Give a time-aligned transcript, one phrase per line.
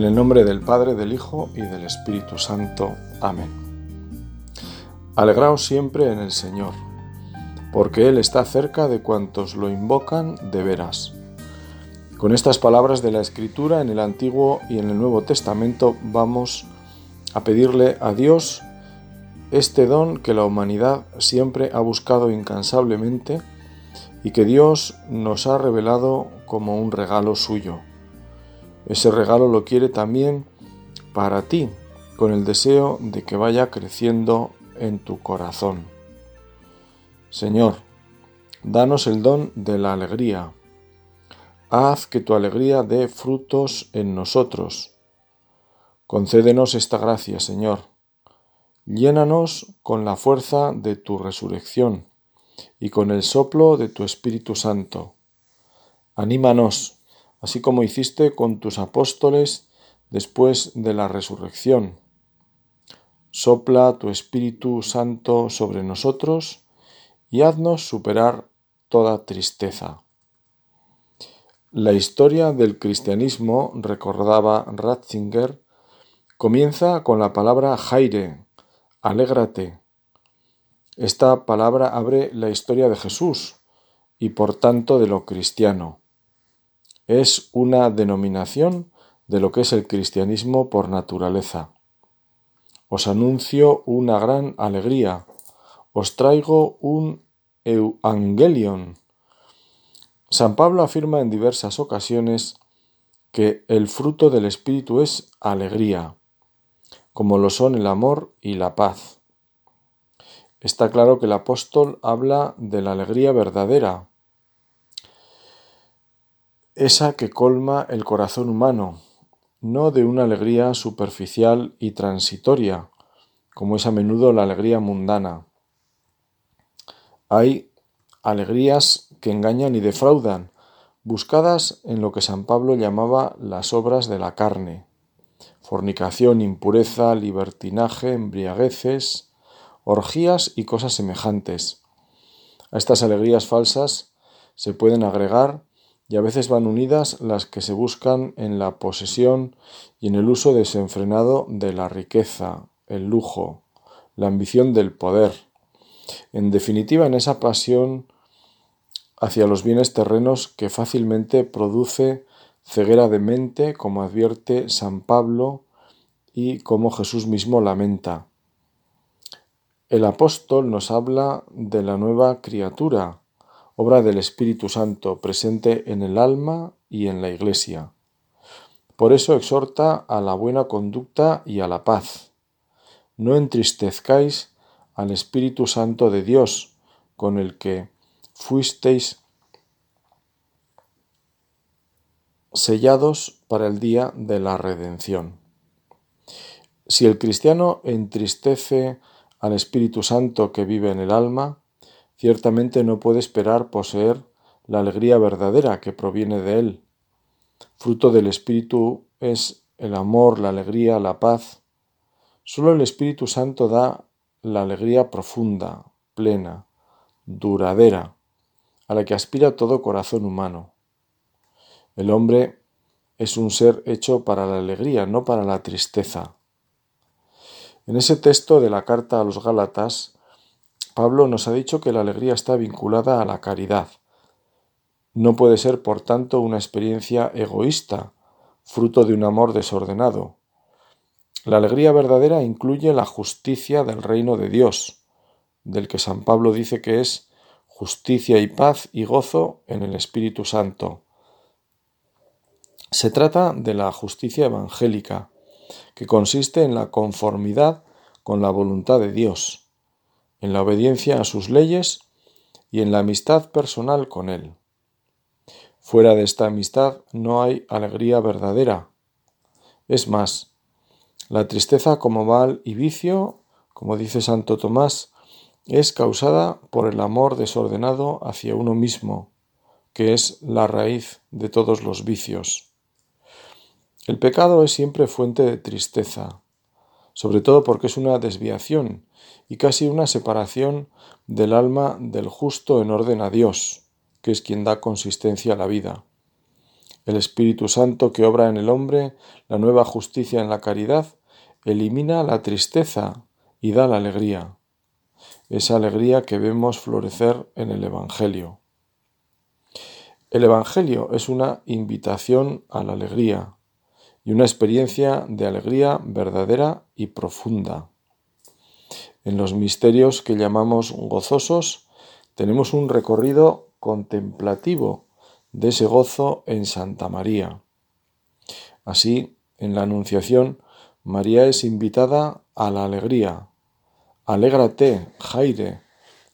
[0.00, 2.96] En el nombre del Padre, del Hijo y del Espíritu Santo.
[3.20, 3.50] Amén.
[5.14, 6.72] Alegraos siempre en el Señor,
[7.70, 11.12] porque Él está cerca de cuantos lo invocan de veras.
[12.16, 16.64] Con estas palabras de la Escritura en el Antiguo y en el Nuevo Testamento vamos
[17.34, 18.62] a pedirle a Dios
[19.50, 23.42] este don que la humanidad siempre ha buscado incansablemente
[24.24, 27.80] y que Dios nos ha revelado como un regalo suyo.
[28.90, 30.44] Ese regalo lo quiere también
[31.14, 31.68] para ti,
[32.16, 35.84] con el deseo de que vaya creciendo en tu corazón.
[37.30, 37.76] Señor,
[38.64, 40.52] danos el don de la alegría.
[41.68, 44.96] Haz que tu alegría dé frutos en nosotros.
[46.08, 47.82] Concédenos esta gracia, Señor.
[48.86, 52.06] Llénanos con la fuerza de tu resurrección
[52.80, 55.14] y con el soplo de tu Espíritu Santo.
[56.16, 56.99] Anímanos
[57.40, 59.68] así como hiciste con tus apóstoles
[60.10, 61.98] después de la resurrección.
[63.30, 66.64] Sopla tu Espíritu Santo sobre nosotros
[67.30, 68.48] y haznos superar
[68.88, 70.02] toda tristeza.
[71.70, 75.62] La historia del cristianismo, recordaba Ratzinger,
[76.36, 78.44] comienza con la palabra Jaire,
[79.00, 79.78] alégrate.
[80.96, 83.60] Esta palabra abre la historia de Jesús
[84.18, 86.00] y por tanto de lo cristiano
[87.10, 88.92] es una denominación
[89.26, 91.70] de lo que es el cristianismo por naturaleza.
[92.88, 95.26] Os anuncio una gran alegría,
[95.92, 97.22] os traigo un
[97.64, 98.94] evangelion.
[100.30, 102.54] San Pablo afirma en diversas ocasiones
[103.32, 106.14] que el fruto del Espíritu es alegría,
[107.12, 109.18] como lo son el amor y la paz.
[110.60, 114.09] Está claro que el apóstol habla de la alegría verdadera,
[116.74, 119.00] esa que colma el corazón humano,
[119.60, 122.90] no de una alegría superficial y transitoria,
[123.54, 125.46] como es a menudo la alegría mundana.
[127.28, 127.70] Hay
[128.22, 130.52] alegrías que engañan y defraudan,
[131.02, 134.86] buscadas en lo que San Pablo llamaba las obras de la carne,
[135.60, 139.32] fornicación, impureza, libertinaje, embriagueces,
[139.84, 141.82] orgías y cosas semejantes.
[142.70, 144.12] A estas alegrías falsas
[144.54, 145.64] se pueden agregar
[146.10, 149.54] y a veces van unidas las que se buscan en la posesión
[150.00, 153.62] y en el uso desenfrenado de la riqueza, el lujo,
[154.16, 155.32] la ambición del poder.
[156.32, 158.06] En definitiva, en esa pasión
[159.20, 162.26] hacia los bienes terrenos que fácilmente produce
[162.64, 165.62] ceguera de mente, como advierte San Pablo
[166.34, 168.26] y como Jesús mismo lamenta.
[169.88, 173.20] El apóstol nos habla de la nueva criatura,
[173.82, 177.92] obra del Espíritu Santo presente en el alma y en la Iglesia.
[178.94, 182.30] Por eso exhorta a la buena conducta y a la paz.
[183.16, 184.52] No entristezcáis
[184.94, 186.74] al Espíritu Santo de Dios,
[187.16, 187.88] con el que
[188.34, 189.20] fuisteis
[192.52, 195.38] sellados para el día de la redención.
[196.86, 199.00] Si el cristiano entristece
[199.38, 201.59] al Espíritu Santo que vive en el alma,
[202.20, 204.22] ciertamente no puede esperar poseer
[204.66, 206.84] la alegría verdadera que proviene de Él.
[207.78, 211.62] Fruto del Espíritu es el amor, la alegría, la paz.
[212.44, 214.04] Solo el Espíritu Santo da
[214.42, 216.66] la alegría profunda, plena,
[217.24, 218.16] duradera,
[218.86, 220.74] a la que aspira todo corazón humano.
[221.96, 222.58] El hombre
[223.16, 226.34] es un ser hecho para la alegría, no para la tristeza.
[227.86, 230.19] En ese texto de la carta a los Gálatas
[231.00, 233.88] Pablo nos ha dicho que la alegría está vinculada a la caridad.
[235.14, 238.12] No puede ser, por tanto, una experiencia egoísta,
[238.64, 240.36] fruto de un amor desordenado.
[241.46, 244.98] La alegría verdadera incluye la justicia del reino de Dios,
[245.64, 247.30] del que San Pablo dice que es
[247.66, 251.00] justicia y paz y gozo en el Espíritu Santo.
[252.90, 255.30] Se trata de la justicia evangélica,
[255.94, 257.84] que consiste en la conformidad
[258.22, 259.69] con la voluntad de Dios
[260.40, 262.00] en la obediencia a sus leyes
[262.70, 264.54] y en la amistad personal con Él.
[265.80, 268.88] Fuera de esta amistad no hay alegría verdadera.
[269.88, 270.52] Es más,
[271.28, 273.40] la tristeza como mal y vicio,
[273.72, 275.12] como dice Santo Tomás,
[275.66, 279.30] es causada por el amor desordenado hacia uno mismo,
[279.92, 282.70] que es la raíz de todos los vicios.
[284.06, 286.39] El pecado es siempre fuente de tristeza,
[287.14, 289.04] sobre todo porque es una desviación
[289.48, 290.88] y casi una separación
[291.26, 293.82] del alma del justo en orden a Dios,
[294.22, 296.04] que es quien da consistencia a la vida.
[297.06, 299.14] El Espíritu Santo que obra en el hombre
[299.48, 301.06] la nueva justicia en la caridad,
[301.64, 303.24] elimina la tristeza
[303.60, 304.56] y da la alegría.
[305.48, 308.60] Esa alegría que vemos florecer en el Evangelio.
[310.30, 313.56] El Evangelio es una invitación a la alegría
[314.24, 317.90] y una experiencia de alegría verdadera y profunda.
[319.24, 321.86] En los misterios que llamamos gozosos
[322.34, 325.04] tenemos un recorrido contemplativo
[325.52, 327.60] de ese gozo en Santa María.
[328.84, 330.58] Así, en la Anunciación,
[331.04, 333.48] María es invitada a la alegría.
[334.26, 335.82] Alégrate, Jaire,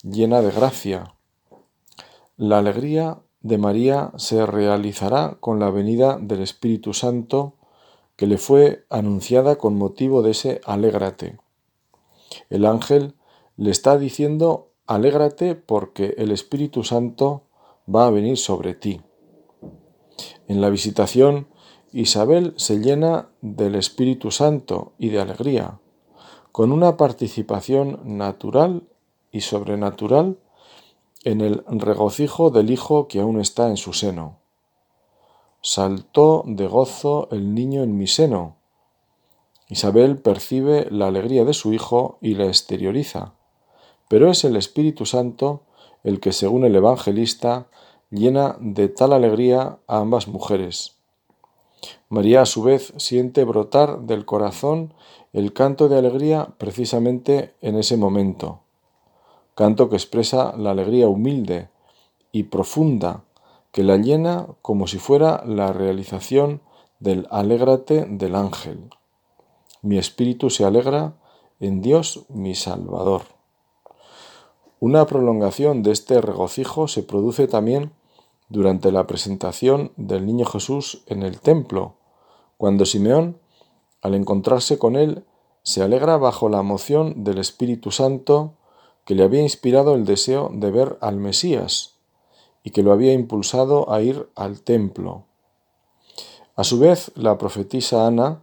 [0.03, 1.15] llena de gracia.
[2.37, 7.56] La alegría de María se realizará con la venida del Espíritu Santo
[8.16, 11.38] que le fue anunciada con motivo de ese alégrate.
[12.50, 13.14] El ángel
[13.56, 17.42] le está diciendo alégrate porque el Espíritu Santo
[17.92, 19.00] va a venir sobre ti.
[20.48, 21.48] En la visitación,
[21.92, 25.80] Isabel se llena del Espíritu Santo y de alegría,
[26.52, 28.84] con una participación natural
[29.30, 30.38] y sobrenatural
[31.24, 34.38] en el regocijo del Hijo que aún está en su seno.
[35.68, 38.54] Saltó de gozo el niño en mi seno.
[39.68, 43.32] Isabel percibe la alegría de su Hijo y la exterioriza,
[44.06, 45.62] pero es el Espíritu Santo
[46.04, 47.66] el que, según el evangelista,
[48.10, 50.98] llena de tal alegría a ambas mujeres.
[52.10, 54.94] María a su vez siente brotar del corazón
[55.32, 58.60] el canto de alegría precisamente en ese momento,
[59.56, 61.70] canto que expresa la alegría humilde
[62.30, 63.25] y profunda
[63.76, 66.62] que la llena como si fuera la realización
[66.99, 68.88] del alégrate del ángel.
[69.82, 71.12] Mi espíritu se alegra
[71.61, 73.25] en Dios mi Salvador.
[74.81, 77.93] Una prolongación de este regocijo se produce también
[78.49, 81.96] durante la presentación del niño Jesús en el templo,
[82.56, 83.37] cuando Simeón,
[84.00, 85.26] al encontrarse con él,
[85.64, 88.55] se alegra bajo la emoción del Espíritu Santo
[89.05, 91.95] que le había inspirado el deseo de ver al Mesías
[92.66, 95.22] y que lo había impulsado a ir al templo.
[96.56, 98.42] A su vez, la profetisa Ana,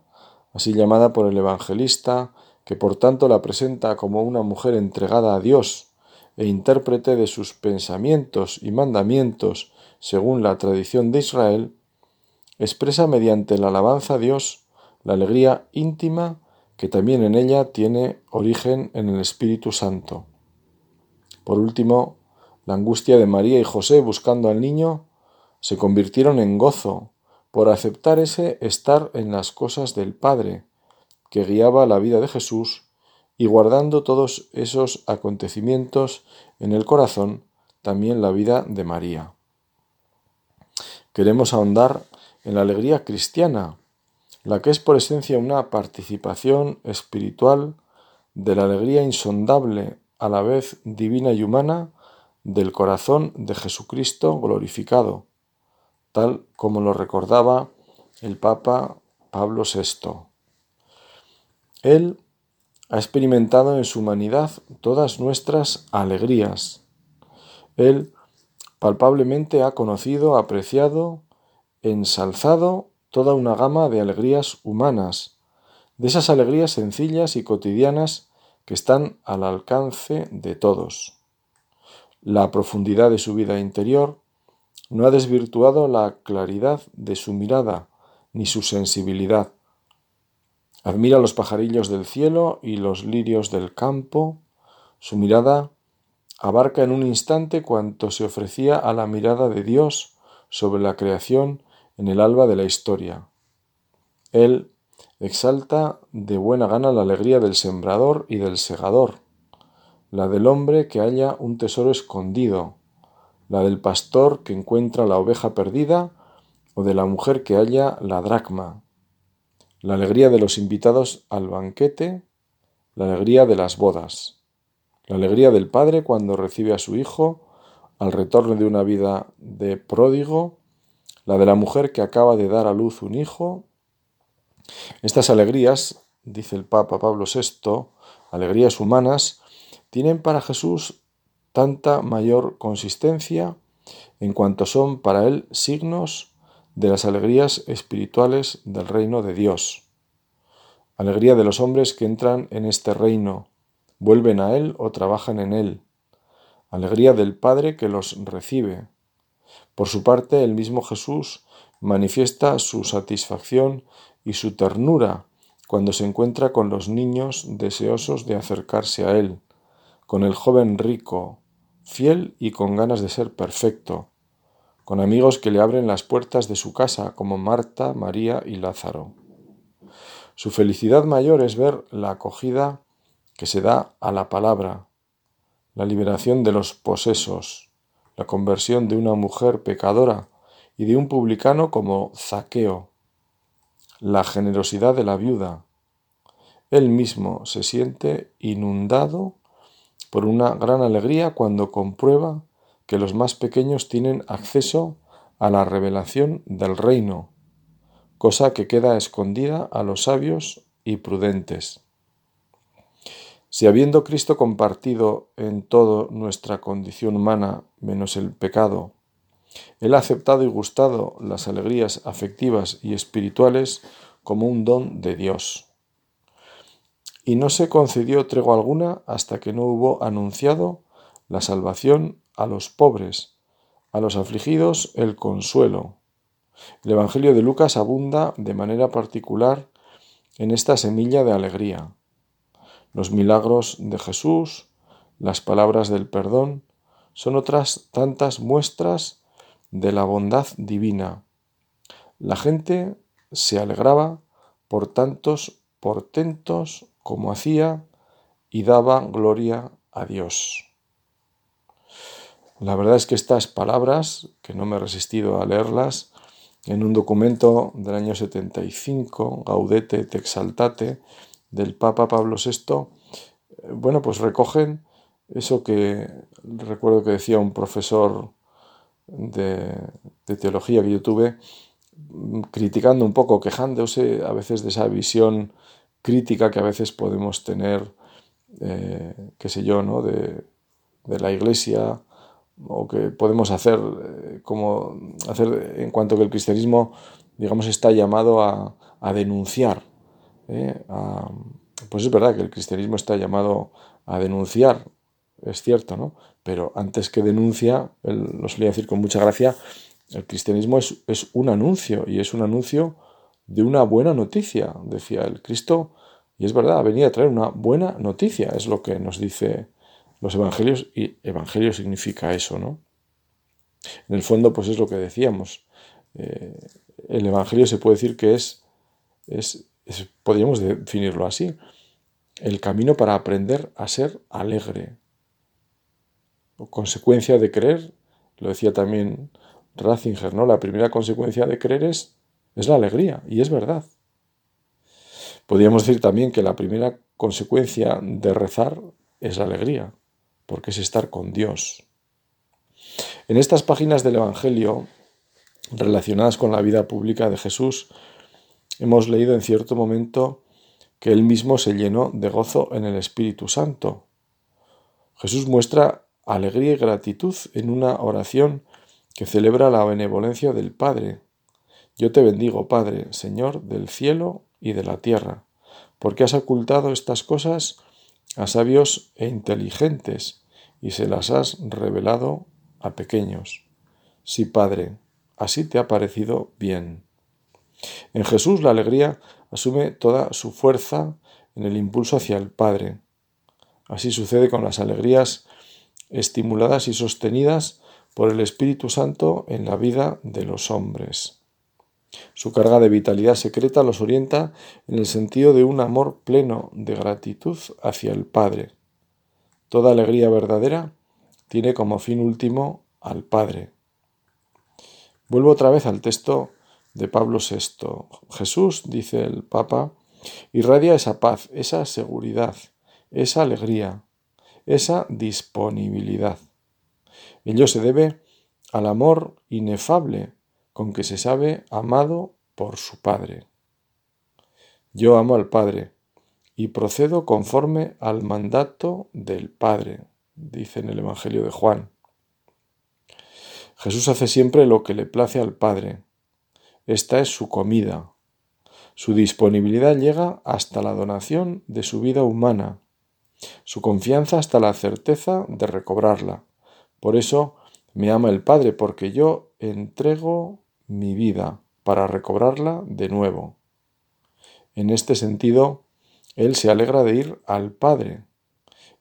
[0.53, 2.31] así llamada por el evangelista,
[2.63, 5.89] que por tanto la presenta como una mujer entregada a Dios
[6.37, 11.75] e intérprete de sus pensamientos y mandamientos según la tradición de Israel,
[12.59, 14.63] expresa mediante la alabanza a Dios
[15.03, 16.39] la alegría íntima
[16.77, 20.27] que también en ella tiene origen en el Espíritu Santo.
[21.43, 22.22] Por último,
[22.65, 25.05] la angustia de María y José buscando al niño
[25.59, 27.09] se convirtieron en gozo
[27.51, 30.63] por aceptar ese estar en las cosas del Padre,
[31.29, 32.83] que guiaba la vida de Jesús,
[33.37, 36.23] y guardando todos esos acontecimientos
[36.59, 37.43] en el corazón,
[37.81, 39.33] también la vida de María.
[41.13, 42.03] Queremos ahondar
[42.43, 43.77] en la alegría cristiana,
[44.43, 47.75] la que es por esencia una participación espiritual
[48.33, 51.89] de la alegría insondable, a la vez divina y humana,
[52.43, 55.25] del corazón de Jesucristo glorificado,
[56.11, 57.69] tal como lo recordaba
[58.21, 58.97] el Papa
[59.31, 60.27] Pablo VI.
[61.81, 62.19] Él
[62.89, 64.51] ha experimentado en su humanidad
[64.81, 66.85] todas nuestras alegrías.
[67.75, 68.13] Él
[68.79, 71.23] palpablemente ha conocido, apreciado,
[71.81, 75.37] ensalzado toda una gama de alegrías humanas,
[75.97, 78.29] de esas alegrías sencillas y cotidianas
[78.65, 81.22] que están al alcance de todos.
[82.25, 84.17] La profundidad de su vida interior
[84.89, 87.89] no ha desvirtuado la claridad de su mirada
[88.31, 89.51] ni su sensibilidad.
[90.85, 94.37] Admira los pajarillos del cielo y los lirios del campo.
[94.99, 95.71] Su mirada
[96.39, 100.15] abarca en un instante cuanto se ofrecía a la mirada de Dios
[100.49, 101.61] sobre la creación
[101.97, 103.27] en el alba de la historia.
[104.31, 104.71] Él
[105.19, 109.22] exalta de buena gana la alegría del sembrador y del segador,
[110.13, 112.75] la del hombre que halla un tesoro escondido,
[113.49, 116.11] la del pastor que encuentra la oveja perdida
[116.75, 118.83] o de la mujer que halla la dracma,
[119.81, 122.21] la alegría de los invitados al banquete,
[122.95, 124.43] la alegría de las bodas
[125.07, 127.41] la alegría del padre cuando recibe a su hijo
[127.99, 130.59] al retorno de una vida de pródigo,
[131.25, 133.65] la de la mujer que acaba de dar a luz un hijo.
[135.01, 137.87] Estas alegrías, dice el Papa Pablo VI,
[138.31, 139.41] alegrías humanas,
[139.93, 141.01] tienen para Jesús
[141.51, 143.57] tanta mayor consistencia
[144.19, 146.31] en cuanto son para él signos
[146.73, 149.83] de las alegrías espirituales del reino de Dios.
[150.97, 153.49] Alegría de los hombres que entran en este reino,
[153.99, 155.81] vuelven a Él o trabajan en Él.
[156.71, 158.87] Alegría del Padre que los recibe.
[159.75, 161.45] Por su parte, el mismo Jesús
[161.81, 163.83] manifiesta su satisfacción
[164.25, 165.25] y su ternura
[165.67, 169.39] cuando se encuentra con los niños deseosos de acercarse a Él,
[170.05, 171.39] con el joven rico,
[171.83, 174.09] fiel y con ganas de ser perfecto,
[174.83, 179.13] con amigos que le abren las puertas de su casa como Marta, María y Lázaro.
[180.35, 182.81] Su felicidad mayor es ver la acogida
[183.37, 184.87] que se da a la palabra,
[185.75, 187.71] la liberación de los posesos,
[188.17, 190.29] la conversión de una mujer pecadora
[190.77, 192.89] y de un publicano como Zaqueo,
[193.99, 195.65] la generosidad de la viuda.
[196.71, 199.35] Él mismo se siente inundado
[200.13, 202.43] por una gran alegría cuando comprueba
[202.85, 204.95] que los más pequeños tienen acceso
[205.39, 207.29] a la revelación del reino,
[208.19, 211.79] cosa que queda escondida a los sabios y prudentes.
[213.49, 218.91] Si habiendo Cristo compartido en todo nuestra condición humana menos el pecado,
[219.79, 223.81] Él ha aceptado y gustado las alegrías afectivas y espirituales
[224.21, 225.72] como un don de Dios.
[227.23, 230.81] Y no se concedió tregua alguna hasta que no hubo anunciado
[231.29, 233.35] la salvación a los pobres,
[233.91, 235.95] a los afligidos el consuelo.
[236.83, 239.67] El Evangelio de Lucas abunda de manera particular
[240.37, 241.93] en esta semilla de alegría
[242.93, 244.67] los milagros de Jesús,
[245.19, 246.63] las palabras del perdón,
[247.13, 249.21] son otras tantas muestras
[249.71, 251.23] de la bondad divina.
[252.19, 252.95] La gente
[253.31, 254.19] se alegraba
[254.67, 257.85] por tantos portentos como hacía
[258.49, 260.73] y daba gloria a Dios.
[262.59, 266.13] La verdad es que estas palabras, que no me he resistido a leerlas,
[266.65, 271.01] en un documento del año 75, Gaudete et Exaltate,
[271.51, 272.87] del Papa Pablo VI,
[273.57, 274.85] eh, bueno, pues recogen
[275.27, 276.07] eso que
[276.43, 278.31] recuerdo que decía un profesor
[279.07, 279.73] de,
[280.39, 281.37] teología que yo tuve,
[282.09, 285.51] mm, criticando un poco, quejándose a veces de esa visión
[286.03, 287.91] crítica que a veces podemos tener,
[288.61, 290.03] eh, qué sé yo, ¿no?
[290.03, 290.45] de,
[291.05, 291.99] la iglesia
[292.65, 296.93] o que podemos hacer eh, como hacer en cuanto que el cristianismo
[297.37, 299.81] digamos está llamado a, a denunciar
[300.47, 300.81] ¿eh?
[301.89, 303.71] pues es verdad que el cristianismo está llamado
[304.05, 304.85] a denunciar,
[305.41, 306.15] es cierto, ¿no?
[306.43, 309.55] Pero antes que denuncia, lo solía decir con mucha gracia,
[310.11, 312.95] el cristianismo es, es, un anuncio y es un anuncio
[313.47, 315.93] de una buena noticia, decía el Cristo,
[316.37, 319.67] y es verdad, ha venido a traer una buena noticia, es lo que nos dice
[320.21, 322.79] los evangelios, y evangelio significa eso, ¿no?
[324.07, 325.65] En el fondo, pues es lo que decíamos.
[326.15, 326.57] Eh,
[327.09, 328.63] el evangelio se puede decir que es,
[329.27, 329.67] es
[330.23, 331.55] podríamos definirlo así,
[332.41, 334.95] el camino para aprender a ser alegre.
[336.69, 337.93] Consecuencia de creer,
[338.37, 339.29] lo decía también
[339.75, 340.45] Ratzinger, ¿no?
[340.45, 342.15] La primera consecuencia de creer es,
[342.55, 343.83] es la alegría, y es verdad.
[345.45, 348.81] Podríamos decir también que la primera consecuencia de rezar
[349.19, 349.93] es la alegría,
[350.45, 351.83] porque es estar con Dios.
[353.27, 354.87] En estas páginas del Evangelio,
[355.71, 357.87] relacionadas con la vida pública de Jesús,
[358.79, 360.43] Hemos leído en cierto momento
[360.99, 364.07] que él mismo se llenó de gozo en el Espíritu Santo.
[365.15, 368.63] Jesús muestra alegría y gratitud en una oración
[369.13, 371.21] que celebra la benevolencia del Padre.
[371.97, 375.43] Yo te bendigo, Padre, Señor del cielo y de la tierra,
[375.99, 377.77] porque has ocultado estas cosas
[378.35, 380.43] a sabios e inteligentes
[380.81, 382.47] y se las has revelado
[382.79, 383.65] a pequeños.
[384.23, 384.97] Sí, Padre,
[385.37, 387.03] así te ha parecido bien.
[388.13, 389.19] En Jesús la alegría
[389.51, 391.15] asume toda su fuerza
[391.55, 392.97] en el impulso hacia el Padre.
[393.87, 395.45] Así sucede con las alegrías
[396.09, 397.81] estimuladas y sostenidas
[398.15, 401.42] por el Espíritu Santo en la vida de los hombres.
[402.33, 404.53] Su carga de vitalidad secreta los orienta
[404.87, 408.71] en el sentido de un amor pleno de gratitud hacia el Padre.
[409.69, 410.93] Toda alegría verdadera
[411.47, 413.71] tiene como fin último al Padre.
[415.27, 416.51] Vuelvo otra vez al texto
[416.93, 417.87] de Pablo VI.
[418.29, 419.93] Jesús, dice el Papa,
[420.51, 422.55] irradia esa paz, esa seguridad,
[423.11, 424.03] esa alegría,
[424.65, 426.37] esa disponibilidad.
[427.45, 428.21] Ello se debe
[428.71, 430.33] al amor inefable
[430.73, 433.45] con que se sabe amado por su Padre.
[434.91, 435.91] Yo amo al Padre
[436.55, 440.01] y procedo conforme al mandato del Padre,
[440.35, 441.89] dice en el Evangelio de Juan.
[443.77, 446.03] Jesús hace siempre lo que le place al Padre,
[446.85, 448.11] esta es su comida.
[448.93, 452.79] Su disponibilidad llega hasta la donación de su vida humana,
[453.63, 456.43] su confianza hasta la certeza de recobrarla.
[456.99, 457.55] Por eso
[457.93, 460.62] me ama el Padre, porque yo entrego
[460.99, 463.55] mi vida para recobrarla de nuevo.
[464.75, 465.83] En este sentido,
[466.35, 468.23] Él se alegra de ir al Padre.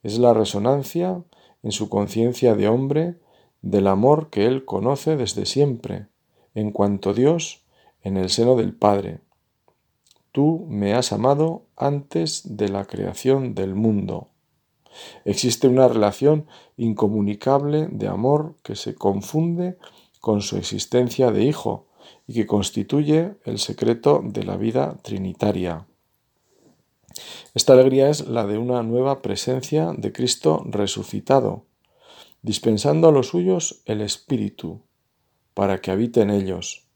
[0.03, 1.23] Es la resonancia
[1.63, 3.17] en su conciencia de hombre
[3.61, 6.07] del amor que Él conoce desde siempre,
[6.53, 7.63] en cuanto Dios
[8.01, 9.21] en el seno del Padre.
[10.31, 14.29] Tú me has amado antes de la creación del mundo.
[15.25, 16.45] Existe una relación
[16.77, 19.77] incomunicable de amor que se confunde
[20.23, 21.85] con su existencia de hijo
[22.25, 25.85] y que constituye el secreto de la vida trinitaria.
[27.53, 31.65] Esta alegría es la de una nueva presencia de Cristo resucitado,
[32.41, 34.79] dispensando a los suyos el Espíritu,
[35.53, 36.87] para que habite en ellos.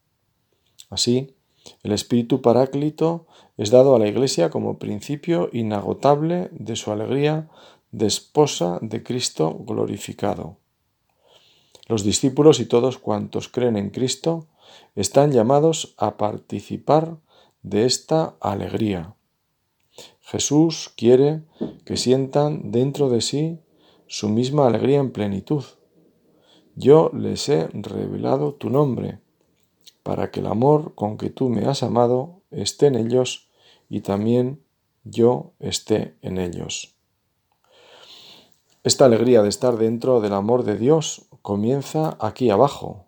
[0.90, 1.36] Así,
[1.84, 7.50] el Espíritu Paráclito es dado a la Iglesia como principio inagotable de su alegría
[7.92, 10.60] de esposa de Cristo glorificado.
[11.88, 14.48] Los discípulos y todos cuantos creen en Cristo
[14.96, 17.18] están llamados a participar
[17.64, 19.16] de esta alegría.
[20.20, 21.44] Jesús quiere
[21.86, 23.60] que sientan dentro de sí
[24.08, 25.64] su misma alegría en plenitud.
[26.76, 29.20] Yo les he revelado tu nombre,
[30.04, 33.50] para que el amor con que tú me has amado esté en ellos
[33.90, 34.62] y también
[35.04, 36.97] yo esté en ellos.
[38.88, 43.04] Esta alegría de estar dentro del amor de Dios comienza aquí abajo.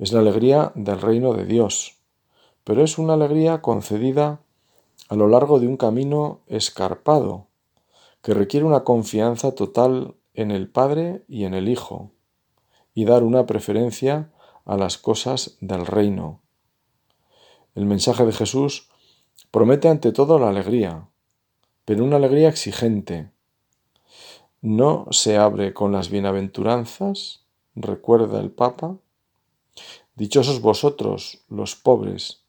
[0.00, 2.00] Es la alegría del reino de Dios,
[2.64, 4.40] pero es una alegría concedida
[5.08, 7.46] a lo largo de un camino escarpado,
[8.22, 12.10] que requiere una confianza total en el Padre y en el Hijo,
[12.92, 14.32] y dar una preferencia
[14.64, 16.40] a las cosas del reino.
[17.76, 18.88] El mensaje de Jesús
[19.52, 21.06] promete ante todo la alegría,
[21.84, 23.31] pero una alegría exigente,
[24.62, 27.42] no se abre con las bienaventuranzas,
[27.74, 28.96] recuerda el Papa.
[30.14, 32.44] Dichosos vosotros, los pobres,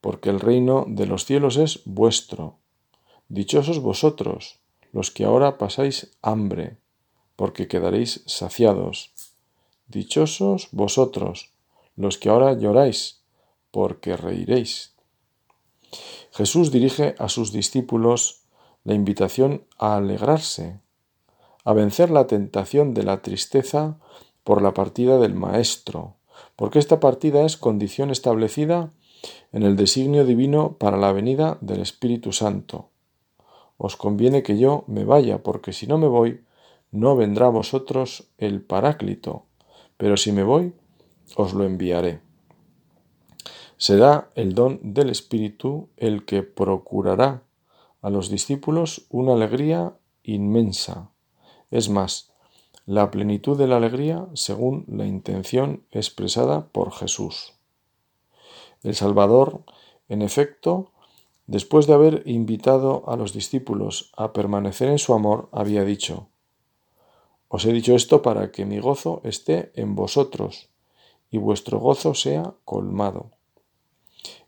[0.00, 2.56] porque el reino de los cielos es vuestro.
[3.28, 4.60] Dichosos vosotros,
[4.92, 6.78] los que ahora pasáis hambre,
[7.36, 9.12] porque quedaréis saciados.
[9.88, 11.52] Dichosos vosotros,
[11.96, 13.20] los que ahora lloráis,
[13.70, 14.94] porque reiréis.
[16.32, 18.44] Jesús dirige a sus discípulos
[18.84, 20.80] la invitación a alegrarse,
[21.68, 23.98] a vencer la tentación de la tristeza
[24.42, 26.14] por la partida del Maestro,
[26.56, 28.90] porque esta partida es condición establecida
[29.52, 32.88] en el designio divino para la venida del Espíritu Santo.
[33.76, 36.40] Os conviene que yo me vaya, porque si no me voy,
[36.90, 39.44] no vendrá a vosotros el Paráclito,
[39.98, 40.72] pero si me voy,
[41.36, 42.20] os lo enviaré.
[43.76, 47.42] Será el don del Espíritu el que procurará
[48.00, 51.10] a los discípulos una alegría inmensa,
[51.70, 52.32] es más,
[52.86, 57.52] la plenitud de la alegría según la intención expresada por Jesús.
[58.82, 59.64] El Salvador,
[60.08, 60.92] en efecto,
[61.46, 66.28] después de haber invitado a los discípulos a permanecer en su amor, había dicho,
[67.48, 70.68] Os he dicho esto para que mi gozo esté en vosotros
[71.30, 73.32] y vuestro gozo sea colmado.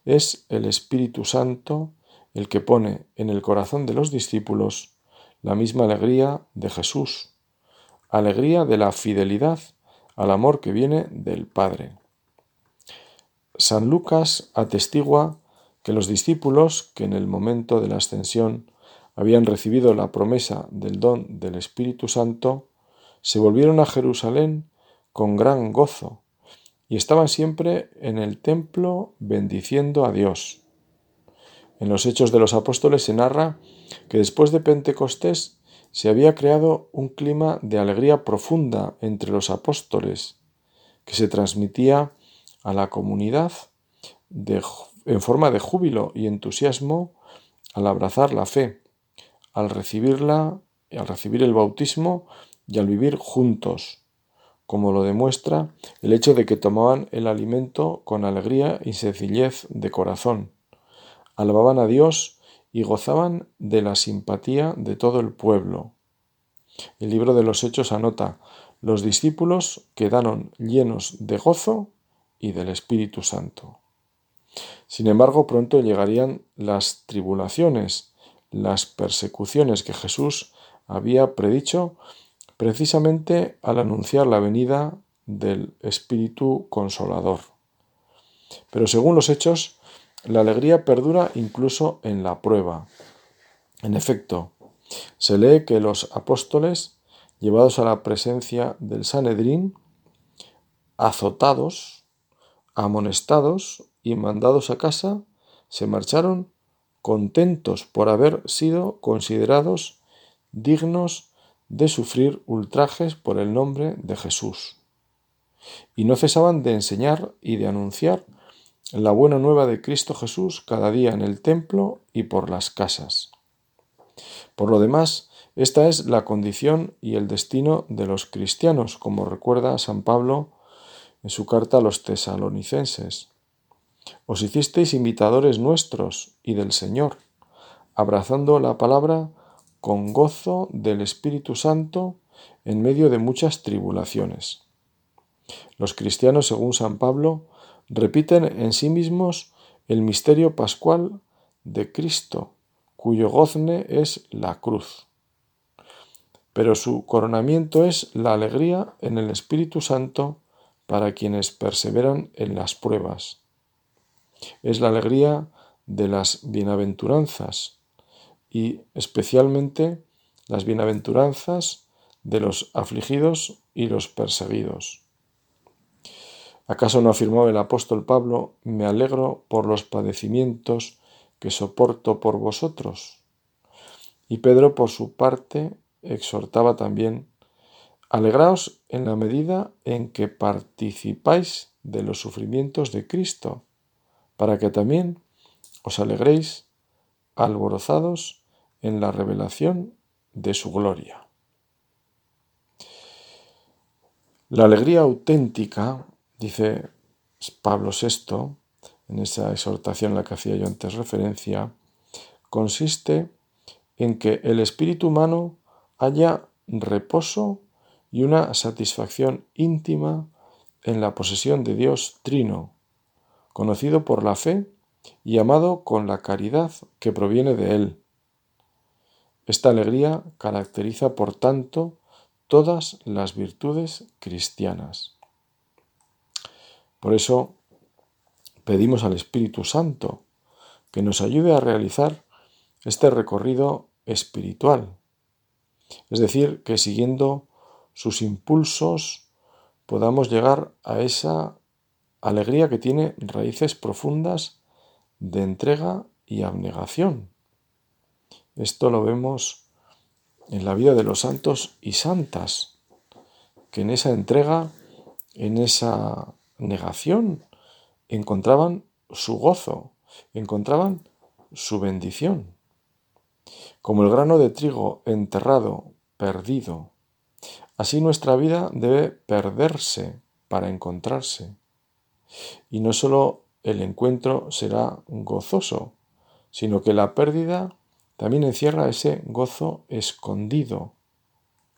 [0.04, 1.92] Es el Espíritu Santo
[2.32, 4.94] el que pone en el corazón de los discípulos
[5.42, 7.30] la misma alegría de Jesús,
[8.08, 9.58] alegría de la fidelidad
[10.16, 11.92] al amor que viene del Padre.
[13.56, 15.38] San Lucas atestigua
[15.82, 18.70] que los discípulos que en el momento de la ascensión
[19.16, 22.68] habían recibido la promesa del don del Espíritu Santo,
[23.22, 24.70] se volvieron a Jerusalén
[25.12, 26.22] con gran gozo
[26.88, 30.62] y estaban siempre en el templo bendiciendo a Dios.
[31.80, 33.58] En los Hechos de los Apóstoles se narra
[34.10, 35.58] que después de Pentecostés
[35.92, 40.36] se había creado un clima de alegría profunda entre los apóstoles,
[41.06, 42.12] que se transmitía
[42.62, 43.52] a la comunidad
[44.28, 47.14] en forma de júbilo y entusiasmo
[47.72, 48.82] al abrazar la fe,
[49.54, 52.26] al recibirla, al recibir el bautismo
[52.66, 54.02] y al vivir juntos,
[54.66, 59.90] como lo demuestra el hecho de que tomaban el alimento con alegría y sencillez de
[59.90, 60.52] corazón,
[61.36, 62.38] alababan a Dios
[62.72, 65.92] y gozaban de la simpatía de todo el pueblo.
[66.98, 68.38] El libro de los Hechos anota,
[68.80, 71.88] los discípulos quedaron llenos de gozo
[72.38, 73.78] y del Espíritu Santo.
[74.86, 78.12] Sin embargo, pronto llegarían las tribulaciones,
[78.50, 80.52] las persecuciones que Jesús
[80.86, 81.94] había predicho
[82.56, 87.40] precisamente al anunciar la venida del Espíritu Consolador.
[88.70, 89.76] Pero según los hechos,
[90.24, 92.86] la alegría perdura incluso en la prueba.
[93.82, 94.52] En efecto,
[95.18, 96.98] se lee que los apóstoles,
[97.38, 99.74] llevados a la presencia del Sanedrín,
[100.96, 102.04] azotados,
[102.74, 105.22] amonestados y mandados a casa,
[105.68, 106.52] se marcharon
[107.00, 110.00] contentos por haber sido considerados
[110.52, 111.30] dignos
[111.68, 114.76] de sufrir ultrajes por el nombre de Jesús.
[115.94, 118.26] Y no cesaban de enseñar y de anunciar
[118.92, 123.30] la buena nueva de Cristo Jesús cada día en el templo y por las casas.
[124.56, 129.78] Por lo demás, esta es la condición y el destino de los cristianos, como recuerda
[129.78, 130.48] San Pablo
[131.22, 133.28] en su carta a los tesalonicenses.
[134.26, 137.18] Os hicisteis imitadores nuestros y del Señor,
[137.94, 139.30] abrazando la palabra
[139.80, 142.16] con gozo del Espíritu Santo
[142.64, 144.62] en medio de muchas tribulaciones.
[145.76, 147.46] Los cristianos, según San Pablo,
[147.90, 149.52] repiten en sí mismos
[149.88, 151.20] el misterio pascual
[151.64, 152.52] de Cristo,
[152.96, 155.06] cuyo gozne es la cruz.
[156.52, 160.38] Pero su coronamiento es la alegría en el Espíritu Santo
[160.86, 163.40] para quienes perseveran en las pruebas.
[164.62, 165.48] Es la alegría
[165.86, 167.78] de las bienaventuranzas
[168.50, 170.02] y especialmente
[170.48, 171.86] las bienaventuranzas
[172.22, 175.02] de los afligidos y los perseguidos.
[176.70, 181.00] ¿Acaso no afirmó el apóstol Pablo, me alegro por los padecimientos
[181.40, 183.24] que soporto por vosotros?
[184.28, 187.26] Y Pedro, por su parte, exhortaba también,
[188.08, 193.64] alegraos en la medida en que participáis de los sufrimientos de Cristo,
[194.36, 195.18] para que también
[195.82, 196.68] os alegréis
[197.34, 198.44] alborozados
[198.80, 199.94] en la revelación
[200.34, 201.26] de su gloria.
[204.50, 206.06] La alegría auténtica,
[206.40, 206.88] dice
[207.62, 208.56] Pablo VI,
[209.08, 211.70] en esa exhortación a la que hacía yo antes referencia,
[212.48, 213.28] consiste
[213.96, 215.56] en que el espíritu humano
[215.98, 217.60] haya reposo
[218.10, 220.26] y una satisfacción íntima
[220.82, 222.72] en la posesión de Dios Trino,
[223.52, 224.66] conocido por la fe
[225.24, 228.02] y amado con la caridad que proviene de Él.
[229.46, 231.98] Esta alegría caracteriza, por tanto,
[232.48, 235.19] todas las virtudes cristianas.
[237.00, 237.54] Por eso
[238.64, 240.22] pedimos al Espíritu Santo
[240.90, 242.24] que nos ayude a realizar
[242.84, 244.96] este recorrido espiritual
[246.10, 247.46] es decir, que siguiendo
[247.94, 249.26] sus impulsos
[249.86, 251.56] podamos llegar a esa
[252.20, 254.60] alegría que tiene raíces profundas
[255.18, 257.28] de entrega y abnegación.
[258.56, 259.64] Esto lo vemos
[260.48, 262.78] en la vida de los santos y santas,
[263.70, 264.70] que en esa entrega,
[265.34, 267.44] en esa negación,
[268.08, 269.90] encontraban su gozo,
[270.34, 271.08] encontraban
[271.52, 272.54] su bendición
[273.82, 276.90] como el grano de trigo enterrado, perdido.
[277.76, 281.54] Así nuestra vida debe perderse para encontrarse.
[282.70, 285.92] Y no sólo el encuentro será gozoso,
[286.50, 287.76] sino que la pérdida
[288.16, 290.92] también encierra ese gozo escondido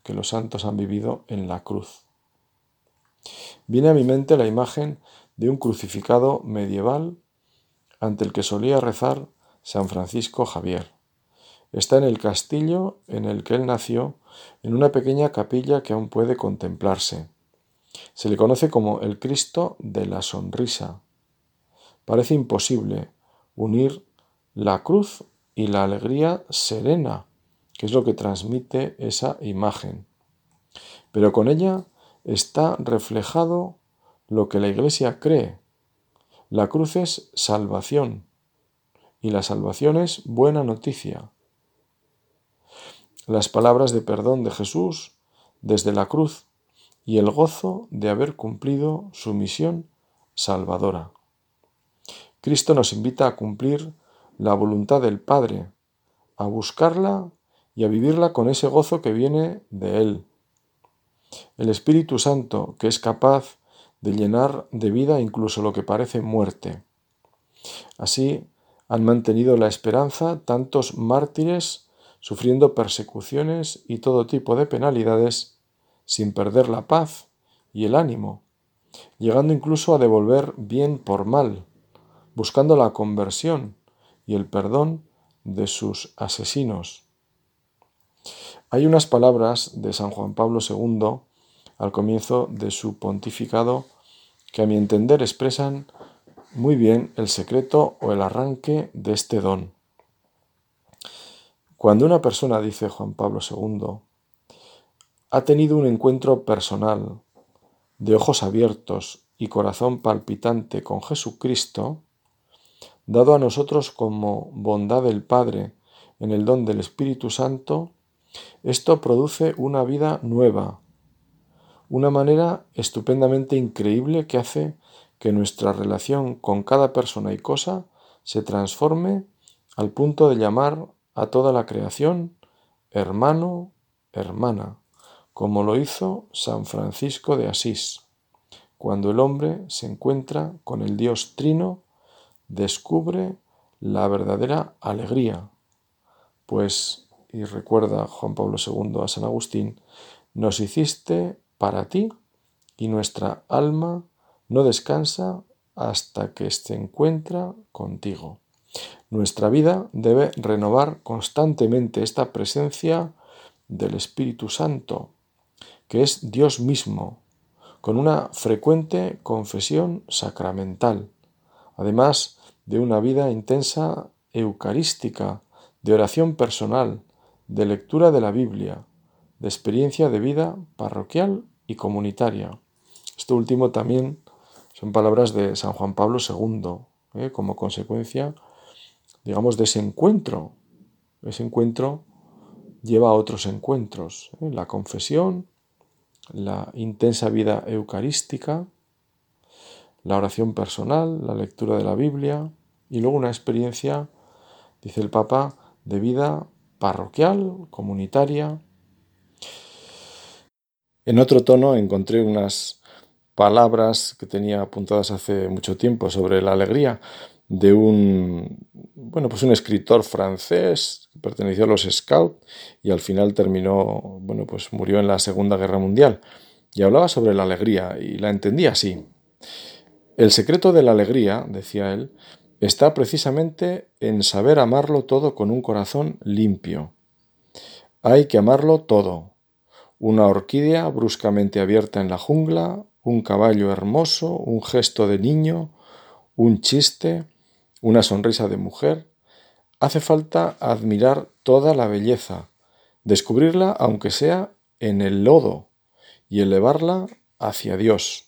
[0.02, 2.04] que los santos han vivido en la cruz.
[3.66, 4.98] Viene a mi mente la imagen
[5.36, 7.16] de un crucificado medieval
[8.00, 9.28] ante el que solía rezar
[9.62, 10.92] San Francisco Javier.
[11.72, 14.16] Está en el castillo en el que él nació,
[14.62, 17.28] en una pequeña capilla que aún puede contemplarse.
[18.14, 21.00] Se le conoce como el Cristo de la Sonrisa.
[22.04, 23.10] Parece imposible
[23.54, 24.04] unir
[24.54, 27.26] la cruz y la alegría serena,
[27.72, 30.06] que es lo que transmite esa imagen.
[31.10, 31.84] Pero con ella
[32.24, 33.76] está reflejado
[34.28, 35.58] lo que la Iglesia cree.
[36.50, 38.24] La cruz es salvación
[39.20, 41.30] y la salvación es buena noticia
[43.26, 45.12] las palabras de perdón de Jesús
[45.60, 46.46] desde la cruz
[47.04, 49.86] y el gozo de haber cumplido su misión
[50.34, 51.10] salvadora.
[52.40, 53.92] Cristo nos invita a cumplir
[54.38, 55.70] la voluntad del Padre,
[56.36, 57.30] a buscarla
[57.76, 60.24] y a vivirla con ese gozo que viene de Él.
[61.56, 63.58] El Espíritu Santo, que es capaz
[64.00, 66.82] de llenar de vida incluso lo que parece muerte.
[67.98, 68.46] Así
[68.88, 71.88] han mantenido la esperanza tantos mártires
[72.20, 75.58] sufriendo persecuciones y todo tipo de penalidades,
[76.04, 77.28] sin perder la paz
[77.72, 78.42] y el ánimo,
[79.18, 81.64] llegando incluso a devolver bien por mal,
[82.34, 83.76] buscando la conversión
[84.26, 85.02] y el perdón
[85.44, 87.04] de sus asesinos.
[88.70, 91.20] Hay unas palabras de San Juan Pablo II
[91.78, 93.86] al comienzo de su pontificado
[94.52, 95.86] que a mi entender expresan
[96.54, 99.72] muy bien el secreto o el arranque de este don.
[101.76, 103.98] Cuando una persona, dice Juan Pablo II,
[105.30, 107.20] ha tenido un encuentro personal,
[107.98, 112.02] de ojos abiertos y corazón palpitante con Jesucristo,
[113.06, 115.72] dado a nosotros como bondad del Padre
[116.20, 117.90] en el don del Espíritu Santo,
[118.62, 120.80] esto produce una vida nueva,
[121.88, 124.76] una manera estupendamente increíble que hace
[125.18, 127.84] que nuestra relación con cada persona y cosa
[128.24, 129.24] se transforme
[129.76, 132.36] al punto de llamar a toda la creación
[132.92, 133.72] hermano,
[134.12, 134.76] hermana,
[135.32, 138.02] como lo hizo San Francisco de Asís,
[138.76, 141.82] cuando el hombre se encuentra con el Dios Trino,
[142.48, 143.36] descubre
[143.80, 145.48] la verdadera alegría,
[146.46, 147.01] pues,
[147.32, 149.80] y recuerda Juan Pablo II a San Agustín,
[150.34, 152.08] nos hiciste para ti
[152.76, 154.04] y nuestra alma
[154.48, 155.42] no descansa
[155.74, 158.38] hasta que se encuentra contigo.
[159.10, 163.12] Nuestra vida debe renovar constantemente esta presencia
[163.68, 165.10] del Espíritu Santo,
[165.88, 167.18] que es Dios mismo,
[167.80, 171.08] con una frecuente confesión sacramental,
[171.76, 175.42] además de una vida intensa eucarística,
[175.82, 177.02] de oración personal,
[177.48, 178.84] de lectura de la Biblia,
[179.38, 182.58] de experiencia de vida parroquial y comunitaria.
[183.16, 184.18] Esto último también
[184.72, 187.30] son palabras de San Juan Pablo II, ¿eh?
[187.30, 188.34] como consecuencia,
[189.24, 190.52] digamos, de ese encuentro.
[191.22, 192.04] Ese encuentro
[192.82, 194.50] lleva a otros encuentros, ¿eh?
[194.50, 195.46] la confesión,
[196.32, 198.66] la intensa vida eucarística,
[200.04, 202.50] la oración personal, la lectura de la Biblia
[202.90, 204.08] y luego una experiencia,
[204.82, 206.46] dice el Papa, de vida
[206.82, 208.60] parroquial, comunitaria.
[211.04, 212.80] En otro tono encontré unas
[213.36, 217.00] palabras que tenía apuntadas hace mucho tiempo sobre la alegría
[217.48, 218.66] de un
[218.96, 222.44] bueno pues un escritor francés que perteneció a los Scouts
[222.82, 226.20] y al final terminó bueno pues murió en la Segunda Guerra Mundial
[226.74, 229.06] y hablaba sobre la alegría y la entendía así
[230.16, 232.10] el secreto de la alegría decía él
[232.62, 236.92] está precisamente en saber amarlo todo con un corazón limpio.
[238.02, 239.32] Hay que amarlo todo.
[239.98, 245.70] Una orquídea bruscamente abierta en la jungla un caballo hermoso, un gesto de niño,
[246.36, 247.24] un chiste,
[247.80, 249.08] una sonrisa de mujer.
[249.80, 252.48] Hace falta admirar toda la belleza,
[253.02, 255.66] descubrirla aunque sea en el lodo
[256.28, 257.08] y elevarla
[257.40, 258.26] hacia Dios,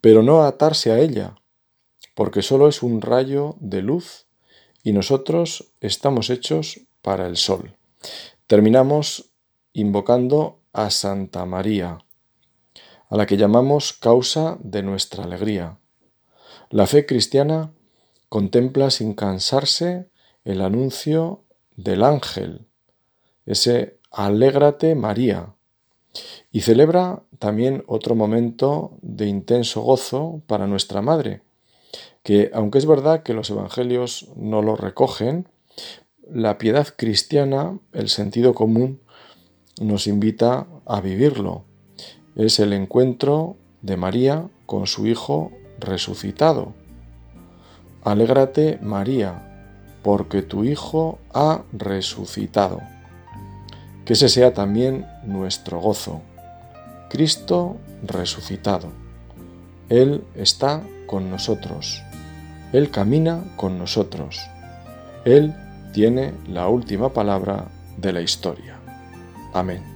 [0.00, 1.34] pero no atarse a ella,
[2.20, 4.26] porque solo es un rayo de luz
[4.82, 7.78] y nosotros estamos hechos para el sol.
[8.46, 9.30] Terminamos
[9.72, 11.96] invocando a Santa María
[13.08, 15.78] a la que llamamos causa de nuestra alegría.
[16.68, 17.72] La fe cristiana
[18.28, 20.10] contempla sin cansarse
[20.44, 22.66] el anuncio del ángel,
[23.46, 25.54] ese alégrate María,
[26.52, 31.44] y celebra también otro momento de intenso gozo para nuestra Madre,
[32.22, 35.48] que aunque es verdad que los evangelios no lo recogen,
[36.28, 39.00] la piedad cristiana, el sentido común,
[39.80, 41.64] nos invita a vivirlo
[42.36, 46.74] es el encuentro de María con su Hijo resucitado.
[48.02, 52.80] Alégrate María, porque tu Hijo ha resucitado.
[54.04, 56.22] Que ese sea también nuestro gozo.
[57.10, 58.88] Cristo resucitado.
[59.88, 62.02] Él está con nosotros.
[62.72, 64.40] Él camina con nosotros.
[65.24, 65.54] Él
[65.92, 68.76] tiene la última palabra de la historia.
[69.52, 69.89] Amén.